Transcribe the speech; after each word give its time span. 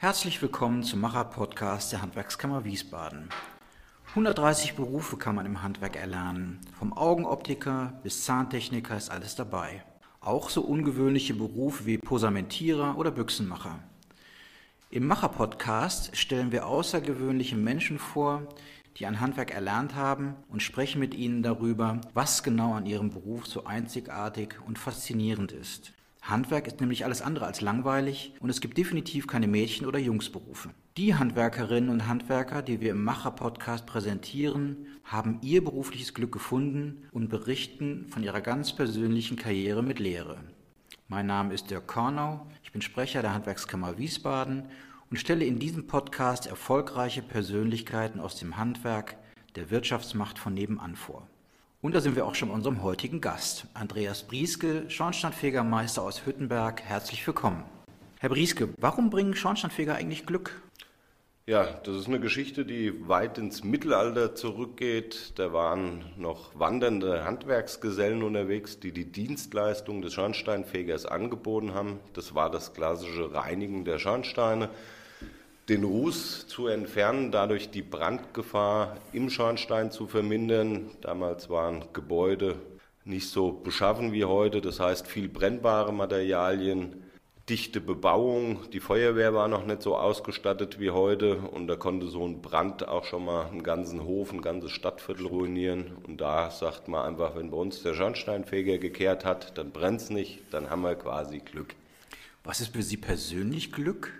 Herzlich 0.00 0.40
willkommen 0.40 0.84
zum 0.84 1.00
Macher-Podcast 1.00 1.90
der 1.90 2.02
Handwerkskammer 2.02 2.64
Wiesbaden. 2.64 3.30
130 4.10 4.76
Berufe 4.76 5.16
kann 5.16 5.34
man 5.34 5.44
im 5.44 5.60
Handwerk 5.64 5.96
erlernen. 5.96 6.60
Vom 6.78 6.92
Augenoptiker 6.92 7.98
bis 8.04 8.22
Zahntechniker 8.22 8.96
ist 8.96 9.10
alles 9.10 9.34
dabei. 9.34 9.82
Auch 10.20 10.50
so 10.50 10.60
ungewöhnliche 10.60 11.34
Berufe 11.34 11.84
wie 11.84 11.98
Posamentierer 11.98 12.96
oder 12.96 13.10
Büchsenmacher. 13.10 13.80
Im 14.90 15.04
Macher-Podcast 15.04 16.16
stellen 16.16 16.52
wir 16.52 16.68
außergewöhnliche 16.68 17.56
Menschen 17.56 17.98
vor, 17.98 18.46
die 18.98 19.06
ein 19.06 19.18
Handwerk 19.18 19.52
erlernt 19.52 19.96
haben 19.96 20.36
und 20.48 20.62
sprechen 20.62 21.00
mit 21.00 21.12
ihnen 21.12 21.42
darüber, 21.42 22.00
was 22.14 22.44
genau 22.44 22.74
an 22.74 22.86
ihrem 22.86 23.10
Beruf 23.10 23.48
so 23.48 23.64
einzigartig 23.64 24.54
und 24.64 24.78
faszinierend 24.78 25.50
ist. 25.50 25.92
Handwerk 26.28 26.66
ist 26.66 26.80
nämlich 26.80 27.06
alles 27.06 27.22
andere 27.22 27.46
als 27.46 27.62
langweilig 27.62 28.34
und 28.40 28.50
es 28.50 28.60
gibt 28.60 28.76
definitiv 28.76 29.26
keine 29.26 29.48
Mädchen- 29.48 29.86
oder 29.86 29.98
Jungsberufe. 29.98 30.68
Die 30.98 31.14
Handwerkerinnen 31.14 31.88
und 31.88 32.06
Handwerker, 32.06 32.60
die 32.60 32.82
wir 32.82 32.90
im 32.90 33.02
Macher-Podcast 33.02 33.86
präsentieren, 33.86 34.86
haben 35.04 35.38
ihr 35.40 35.64
berufliches 35.64 36.12
Glück 36.12 36.30
gefunden 36.32 37.08
und 37.12 37.30
berichten 37.30 38.08
von 38.10 38.22
ihrer 38.22 38.42
ganz 38.42 38.76
persönlichen 38.76 39.38
Karriere 39.38 39.82
mit 39.82 40.00
Lehre. 40.00 40.36
Mein 41.08 41.26
Name 41.26 41.54
ist 41.54 41.70
Dirk 41.70 41.86
Kornau, 41.86 42.46
ich 42.62 42.72
bin 42.72 42.82
Sprecher 42.82 43.22
der 43.22 43.32
Handwerkskammer 43.32 43.96
Wiesbaden 43.96 44.64
und 45.08 45.16
stelle 45.16 45.46
in 45.46 45.58
diesem 45.58 45.86
Podcast 45.86 46.46
erfolgreiche 46.46 47.22
Persönlichkeiten 47.22 48.20
aus 48.20 48.36
dem 48.36 48.58
Handwerk, 48.58 49.16
der 49.56 49.70
Wirtschaftsmacht 49.70 50.38
von 50.38 50.52
nebenan 50.52 50.94
vor. 50.94 51.26
Und 51.80 51.94
da 51.94 52.00
sind 52.00 52.16
wir 52.16 52.26
auch 52.26 52.34
schon 52.34 52.48
bei 52.48 52.56
unserem 52.56 52.82
heutigen 52.82 53.20
Gast, 53.20 53.66
Andreas 53.72 54.24
Brieske, 54.24 54.90
Schornsteinfegermeister 54.90 56.02
aus 56.02 56.26
Hüttenberg. 56.26 56.82
Herzlich 56.82 57.24
willkommen. 57.24 57.62
Herr 58.18 58.30
Brieske, 58.30 58.70
warum 58.78 59.10
bringen 59.10 59.36
Schornsteinfeger 59.36 59.94
eigentlich 59.94 60.26
Glück? 60.26 60.60
Ja, 61.46 61.66
das 61.84 61.94
ist 61.94 62.08
eine 62.08 62.18
Geschichte, 62.18 62.64
die 62.64 63.08
weit 63.08 63.38
ins 63.38 63.62
Mittelalter 63.62 64.34
zurückgeht. 64.34 65.34
Da 65.36 65.52
waren 65.52 66.04
noch 66.16 66.58
wandernde 66.58 67.24
Handwerksgesellen 67.24 68.24
unterwegs, 68.24 68.80
die 68.80 68.90
die 68.90 69.12
Dienstleistung 69.12 70.02
des 70.02 70.14
Schornsteinfegers 70.14 71.06
angeboten 71.06 71.74
haben. 71.74 72.00
Das 72.12 72.34
war 72.34 72.50
das 72.50 72.74
klassische 72.74 73.32
Reinigen 73.32 73.84
der 73.84 74.00
Schornsteine 74.00 74.68
den 75.68 75.84
Ruß 75.84 76.46
zu 76.46 76.66
entfernen, 76.66 77.30
dadurch 77.30 77.70
die 77.70 77.82
Brandgefahr 77.82 78.96
im 79.12 79.28
Schornstein 79.28 79.90
zu 79.90 80.06
vermindern. 80.06 80.90
Damals 81.02 81.50
waren 81.50 81.84
Gebäude 81.92 82.56
nicht 83.04 83.28
so 83.28 83.52
beschaffen 83.52 84.12
wie 84.12 84.24
heute, 84.24 84.60
das 84.60 84.80
heißt 84.80 85.06
viel 85.06 85.28
brennbare 85.28 85.92
Materialien, 85.92 87.04
dichte 87.48 87.80
Bebauung. 87.80 88.70
Die 88.72 88.80
Feuerwehr 88.80 89.34
war 89.34 89.48
noch 89.48 89.66
nicht 89.66 89.82
so 89.82 89.96
ausgestattet 89.96 90.80
wie 90.80 90.90
heute 90.90 91.36
und 91.36 91.66
da 91.66 91.76
konnte 91.76 92.06
so 92.06 92.26
ein 92.26 92.40
Brand 92.40 92.86
auch 92.88 93.04
schon 93.04 93.24
mal 93.24 93.46
einen 93.46 93.62
ganzen 93.62 94.04
Hof, 94.04 94.32
ein 94.32 94.42
ganzes 94.42 94.70
Stadtviertel 94.70 95.26
ruinieren. 95.26 95.96
Und 96.06 96.20
da 96.20 96.50
sagt 96.50 96.88
man 96.88 97.06
einfach, 97.06 97.36
wenn 97.36 97.50
bei 97.50 97.56
uns 97.56 97.82
der 97.82 97.94
Schornsteinfeger 97.94 98.78
gekehrt 98.78 99.24
hat, 99.24 99.56
dann 99.56 99.70
brennt 99.70 100.00
es 100.00 100.10
nicht, 100.10 100.40
dann 100.50 100.70
haben 100.70 100.82
wir 100.82 100.94
quasi 100.94 101.38
Glück. 101.38 101.74
Was 102.44 102.60
ist 102.60 102.74
für 102.74 102.82
Sie 102.82 102.96
persönlich 102.96 103.72
Glück? 103.72 104.12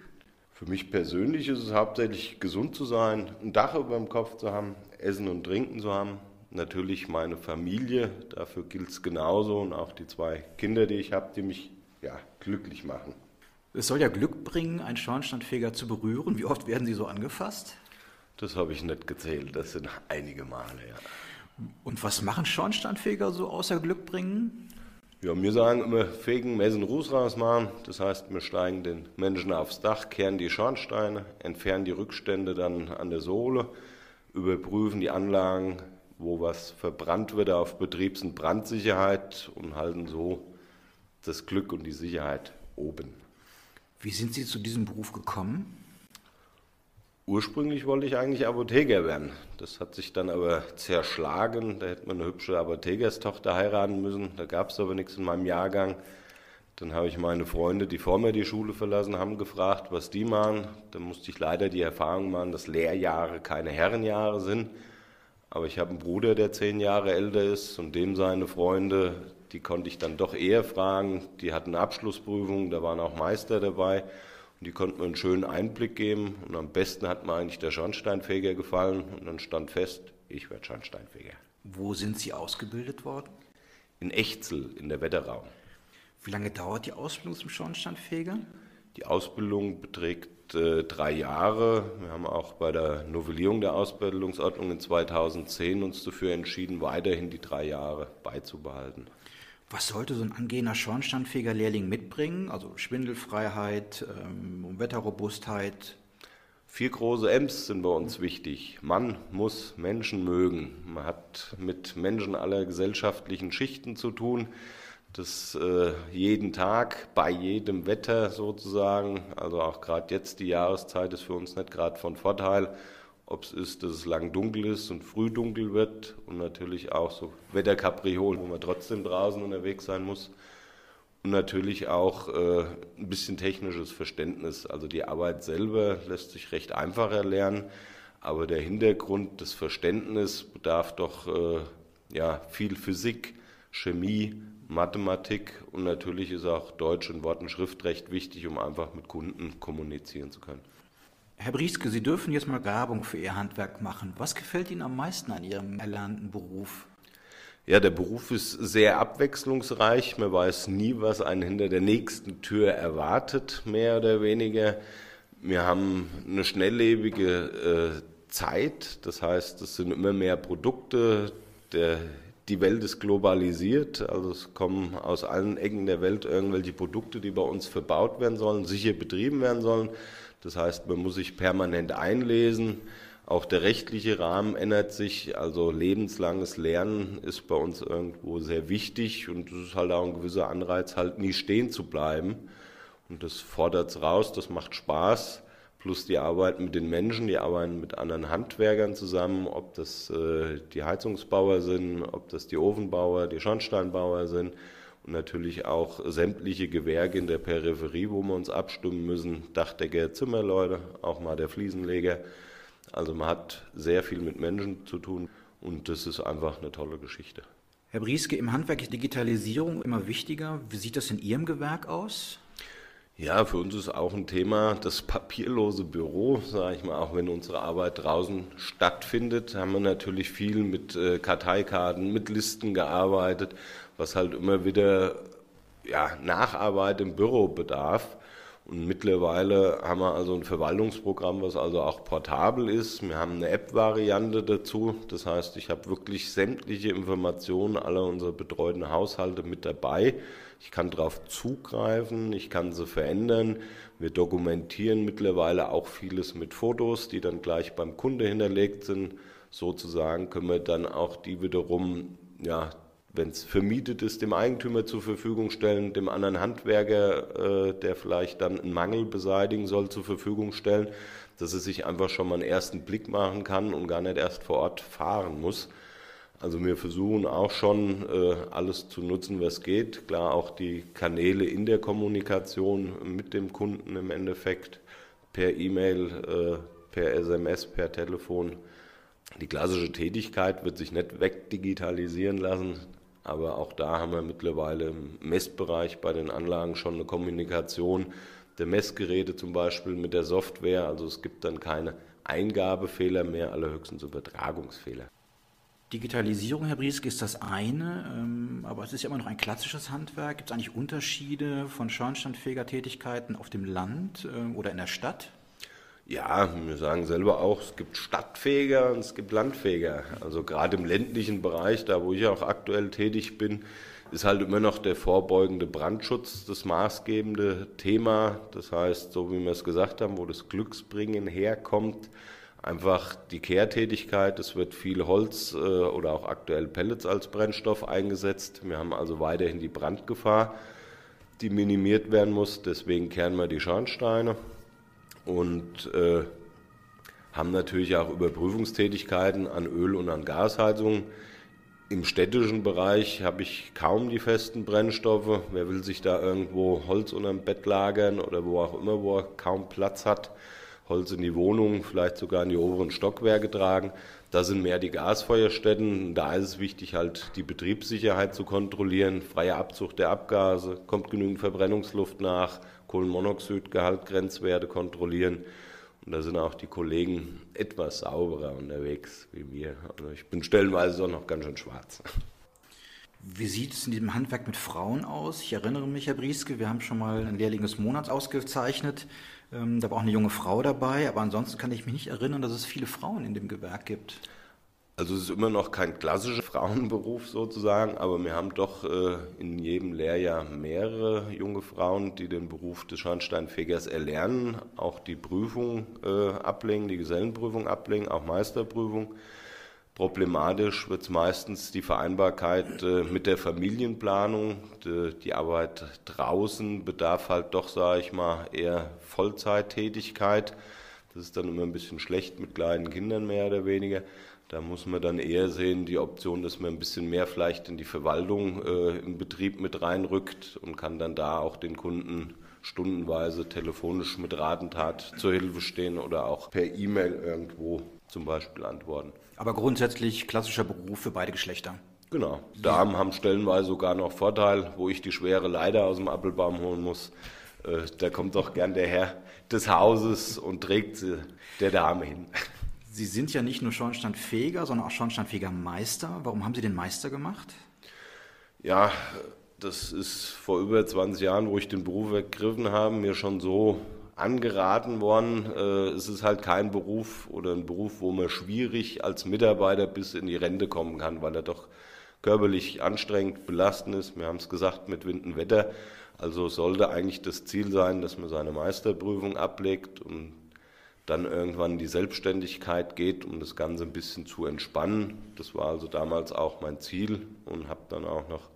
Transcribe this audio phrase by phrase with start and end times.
[0.59, 4.51] Für mich persönlich ist es hauptsächlich gesund zu sein, ein Dach über dem Kopf zu
[4.51, 6.19] haben, Essen und Trinken zu haben.
[6.51, 11.31] Natürlich meine Familie, dafür gilt es genauso und auch die zwei Kinder, die ich habe,
[11.37, 11.71] die mich
[12.03, 13.15] ja, glücklich machen.
[13.73, 16.39] Es soll ja Glück bringen, einen Schornsteinfeger zu berühren.
[16.39, 17.77] Wie oft werden Sie so angefasst?
[18.37, 20.97] Das habe ich nicht gezählt, das sind einige Male, ja.
[21.85, 24.69] Und was machen Schornsteinfeger so außer Glück bringen?
[25.21, 27.71] Ja, wir sagen immer, fegen, messen, Ruß rausmachen.
[27.85, 32.89] Das heißt, wir steigen den Menschen aufs Dach, kehren die Schornsteine, entfernen die Rückstände dann
[32.89, 33.69] an der Sohle,
[34.33, 35.79] überprüfen die Anlagen,
[36.19, 40.45] wo was verbrannt wird auf Betriebs- und Brandsicherheit und halten so
[41.25, 43.13] das Glück und die Sicherheit oben.
[43.99, 45.78] Wie sind Sie zu diesem Beruf gekommen?
[47.29, 49.33] Ursprünglich wollte ich eigentlich Apotheker werden.
[49.59, 51.79] Das hat sich dann aber zerschlagen.
[51.79, 54.31] Da hätte man eine hübsche Apothekerstochter heiraten müssen.
[54.39, 55.97] Da gab es aber nichts in meinem Jahrgang.
[56.77, 60.25] Dann habe ich meine Freunde, die vor mir die Schule verlassen haben, gefragt, was die
[60.25, 60.69] machen.
[60.91, 64.71] Da musste ich leider die Erfahrung machen, dass Lehrjahre keine Herrenjahre sind.
[65.51, 69.61] Aber ich habe einen Bruder, der zehn Jahre älter ist und dem seine Freunde, die
[69.61, 71.29] konnte ich dann doch eher fragen.
[71.43, 74.05] Die hatten Abschlussprüfungen, da waren auch Meister dabei.
[74.61, 76.35] Die konnten mir einen schönen Einblick geben.
[76.47, 79.03] Und am besten hat mir eigentlich der Schornsteinfeger gefallen.
[79.03, 81.35] Und dann stand fest, ich werde Schornsteinfeger.
[81.65, 83.31] Wo sind Sie ausgebildet worden?
[84.01, 85.47] In Echzel, in der Wetterau.
[86.23, 88.39] Wie lange dauert die Ausbildung zum Schornsteinfeger?
[88.97, 91.93] Die Ausbildung beträgt äh, drei Jahre.
[92.01, 97.41] Wir haben auch bei der Novellierung der Ausbildungsordnung in 2010 uns dafür entschieden, weiterhin die
[97.41, 99.07] drei Jahre beizubehalten.
[99.71, 102.51] Was sollte so ein angehender Schornsteinfeger-Lehrling mitbringen?
[102.51, 105.97] Also Schwindelfreiheit, ähm, Wetterrobustheit?
[106.67, 108.79] Vier große M's sind bei uns wichtig.
[108.81, 110.71] Man muss Menschen mögen.
[110.87, 114.49] Man hat mit Menschen aller gesellschaftlichen Schichten zu tun.
[115.13, 119.23] Das äh, jeden Tag, bei jedem Wetter sozusagen.
[119.37, 122.75] Also auch gerade jetzt die Jahreszeit ist für uns nicht gerade von Vorteil
[123.31, 127.11] ob es ist, dass es lang dunkel ist und früh dunkel wird und natürlich auch
[127.11, 130.31] so Wetterkapriolen, wo man trotzdem draußen unterwegs sein muss.
[131.23, 132.65] Und natürlich auch äh,
[132.97, 134.65] ein bisschen technisches Verständnis.
[134.65, 137.65] Also die Arbeit selber lässt sich recht einfach erlernen,
[138.21, 141.61] aber der Hintergrund, das Verständnis bedarf doch äh,
[142.11, 143.35] ja, viel Physik,
[143.71, 149.07] Chemie, Mathematik und natürlich ist auch Deutsch und Wort- und Schriftrecht wichtig, um einfach mit
[149.07, 150.61] Kunden kommunizieren zu können.
[151.41, 154.13] Herr Brieske, Sie dürfen jetzt mal Werbung für Ihr Handwerk machen.
[154.19, 156.87] Was gefällt Ihnen am meisten an Ihrem erlernten Beruf?
[157.65, 160.19] Ja, der Beruf ist sehr abwechslungsreich.
[160.19, 164.79] Man weiß nie, was einen hinter der nächsten Tür erwartet, mehr oder weniger.
[165.41, 171.31] Wir haben eine schnelllebige äh, Zeit, das heißt, es sind immer mehr Produkte.
[171.73, 171.99] Der,
[172.49, 177.31] die Welt ist globalisiert, also es kommen aus allen Ecken der Welt irgendwelche Produkte, die
[177.31, 179.91] bei uns verbaut werden sollen, sicher betrieben werden sollen.
[180.43, 182.79] Das heißt, man muss sich permanent einlesen.
[183.27, 185.37] Auch der rechtliche Rahmen ändert sich.
[185.37, 190.15] Also lebenslanges Lernen ist bei uns irgendwo sehr wichtig und es ist halt auch ein
[190.15, 192.37] gewisser Anreiz, halt nie stehen zu bleiben.
[193.09, 195.43] Und das fordert es raus, das macht Spaß,
[195.79, 200.61] plus die Arbeit mit den Menschen, die arbeiten mit anderen Handwerkern zusammen, ob das äh,
[200.73, 204.53] die Heizungsbauer sind, ob das die Ofenbauer, die Schornsteinbauer sind
[205.11, 211.21] natürlich auch sämtliche Gewerke in der Peripherie, wo wir uns abstimmen müssen, Dachdecker, Zimmerleute, auch
[211.21, 212.21] mal der Fliesenleger.
[212.93, 215.29] Also man hat sehr viel mit Menschen zu tun
[215.61, 217.43] und das ist einfach eine tolle Geschichte.
[217.91, 220.61] Herr Brieske, im Handwerk ist Digitalisierung immer wichtiger.
[220.69, 222.39] Wie sieht das in Ihrem Gewerk aus?
[223.21, 227.29] Ja, für uns ist auch ein Thema das papierlose Büro, sage ich mal, auch wenn
[227.29, 233.57] unsere Arbeit draußen stattfindet, haben wir natürlich viel mit äh, Karteikarten, mit Listen gearbeitet,
[233.99, 235.17] was halt immer wieder
[235.85, 238.17] ja, Nacharbeit im Büro bedarf.
[238.65, 243.03] Und mittlerweile haben wir also ein Verwaltungsprogramm, was also auch portabel ist.
[243.03, 244.95] Wir haben eine App-Variante dazu.
[245.09, 250.15] Das heißt, ich habe wirklich sämtliche Informationen aller unserer betreuten Haushalte mit dabei.
[250.61, 253.57] Ich kann darauf zugreifen, ich kann sie verändern.
[253.99, 259.15] Wir dokumentieren mittlerweile auch vieles mit Fotos, die dann gleich beim Kunde hinterlegt sind.
[259.51, 262.69] Sozusagen können wir dann auch die wiederum ja,
[263.11, 268.41] wenn es vermietet ist, dem Eigentümer zur Verfügung stellen, dem anderen Handwerker, äh, der vielleicht
[268.41, 270.89] dann einen Mangel beseitigen soll, zur Verfügung stellen,
[271.39, 274.43] dass er sich einfach schon mal einen ersten Blick machen kann und gar nicht erst
[274.43, 275.69] vor Ort fahren muss.
[276.41, 280.07] Also wir versuchen auch schon äh, alles zu nutzen, was geht.
[280.07, 284.79] Klar auch die Kanäle in der Kommunikation mit dem Kunden im Endeffekt
[285.33, 288.57] per E-Mail, äh, per SMS, per Telefon.
[289.41, 292.75] Die klassische Tätigkeit wird sich nicht wegdigitalisieren lassen.
[293.29, 298.07] Aber auch da haben wir mittlerweile im Messbereich bei den Anlagen schon eine Kommunikation
[298.59, 300.87] der Messgeräte zum Beispiel mit der Software.
[300.87, 301.95] Also es gibt dann keine
[302.25, 305.09] Eingabefehler mehr, allerhöchstens Übertragungsfehler.
[305.93, 309.91] Digitalisierung, Herr Brieske, ist das eine, ähm, aber es ist ja immer noch ein klassisches
[309.91, 310.39] Handwerk.
[310.39, 315.33] Gibt es eigentlich Unterschiede von Schornsteinfeger-Tätigkeiten auf dem Land ähm, oder in der Stadt?
[316.11, 320.05] Ja, wir sagen selber auch, es gibt Stadtfeger und es gibt Landfeger.
[320.23, 323.67] Also gerade im ländlichen Bereich, da wo ich auch aktuell tätig bin,
[324.11, 328.41] ist halt immer noch der vorbeugende Brandschutz das maßgebende Thema.
[328.53, 332.09] Das heißt, so wie wir es gesagt haben, wo das Glücksbringen herkommt,
[332.63, 334.39] einfach die Kehrtätigkeit.
[334.39, 338.63] Es wird viel Holz äh, oder auch aktuell Pellets als Brennstoff eingesetzt.
[338.65, 340.55] Wir haben also weiterhin die Brandgefahr,
[341.43, 342.63] die minimiert werden muss.
[342.63, 344.37] Deswegen kehren wir die Schornsteine
[345.29, 346.25] und äh,
[347.33, 351.05] haben natürlich auch Überprüfungstätigkeiten an Öl- und an Gasheizungen.
[351.91, 355.41] Im städtischen Bereich habe ich kaum die festen Brennstoffe.
[355.53, 359.19] Wer will sich da irgendwo Holz unter dem Bett lagern oder wo auch immer, wo
[359.19, 360.31] er kaum Platz hat,
[360.89, 363.93] Holz in die Wohnung, vielleicht sogar in die oberen Stockwerke tragen.
[364.31, 366.15] Da sind mehr die Gasfeuerstätten.
[366.15, 371.39] Da ist es wichtig, halt die Betriebssicherheit zu kontrollieren, freie Abzug der Abgase, kommt genügend
[371.39, 375.45] Verbrennungsluft nach, Kohlenmonoxidgehalt, Grenzwerte kontrollieren.
[376.05, 379.77] Und da sind auch die Kollegen etwas sauberer unterwegs wie wir.
[379.97, 382.03] Also ich bin stellenweise auch noch ganz schön schwarz.
[383.21, 385.43] Wie sieht es in diesem Handwerk mit Frauen aus?
[385.43, 389.07] Ich erinnere mich, Herr Brieske, wir haben schon mal ein Lehrling des Monats ausgezeichnet.
[389.53, 392.43] Ähm, da war auch eine junge Frau dabei, aber ansonsten kann ich mich nicht erinnern,
[392.43, 394.21] dass es viele Frauen in dem Gewerk gibt.
[394.99, 399.57] Also es ist immer noch kein klassischer Frauenberuf sozusagen, aber wir haben doch äh, in
[399.61, 406.31] jedem Lehrjahr mehrere junge Frauen, die den Beruf des Schornsteinfegers erlernen, auch die Prüfung äh,
[406.31, 409.15] ablegen, die Gesellenprüfung ablegen, auch Meisterprüfung.
[409.95, 414.57] Problematisch wird es meistens die Vereinbarkeit äh, mit der Familienplanung.
[414.85, 420.57] Die, die, Arbeit draußen bedarf halt doch, sage ich mal, eher Vollzeittätigkeit.
[421.15, 424.03] Das ist dann immer ein bisschen schlecht mit kleinen Kindern mehr oder weniger.
[424.49, 427.77] Da muss man dann eher sehen, die Option, dass man ein bisschen mehr vielleicht in
[427.77, 433.47] die Verwaltung äh, im Betrieb mit reinrückt und kann dann da auch den Kunden stundenweise
[433.47, 439.13] telefonisch mit Ratentat zur Hilfe stehen oder auch per E-Mail irgendwo zum Beispiel antworten.
[439.37, 441.79] Aber grundsätzlich klassischer Beruf für beide Geschlechter.
[442.11, 442.41] Genau.
[442.61, 446.81] Damen haben stellenweise sogar noch Vorteil, wo ich die schwere Leiter aus dem Apfelbaum holen
[446.81, 447.13] muss.
[447.65, 449.15] Äh, da kommt doch gern der Herr
[449.53, 451.19] des Hauses und trägt sie
[451.61, 452.27] der Dame hin.
[452.99, 456.23] Sie sind ja nicht nur Schornsteinfeger, sondern auch Schornsteinfegermeister.
[456.25, 457.55] Warum haben Sie den Meister gemacht?
[458.61, 458.91] Ja,
[459.61, 463.81] das ist vor über 20 Jahren, wo ich den Beruf ergriffen habe, mir schon so
[464.17, 465.47] angeraten worden.
[465.47, 470.15] Äh, es ist halt kein Beruf oder ein Beruf, wo man schwierig als Mitarbeiter bis
[470.15, 471.69] in die Rente kommen kann, weil er doch
[472.23, 474.19] körperlich anstrengend, belastend ist.
[474.19, 475.71] Wir haben es gesagt, mit Wind und Wetter.
[476.19, 480.33] Also sollte eigentlich das Ziel sein, dass man seine Meisterprüfung ablegt und
[481.09, 485.19] dann irgendwann die Selbstständigkeit geht, um das Ganze ein bisschen zu entspannen.
[485.37, 488.51] Das war also damals auch mein Ziel und habe dann auch noch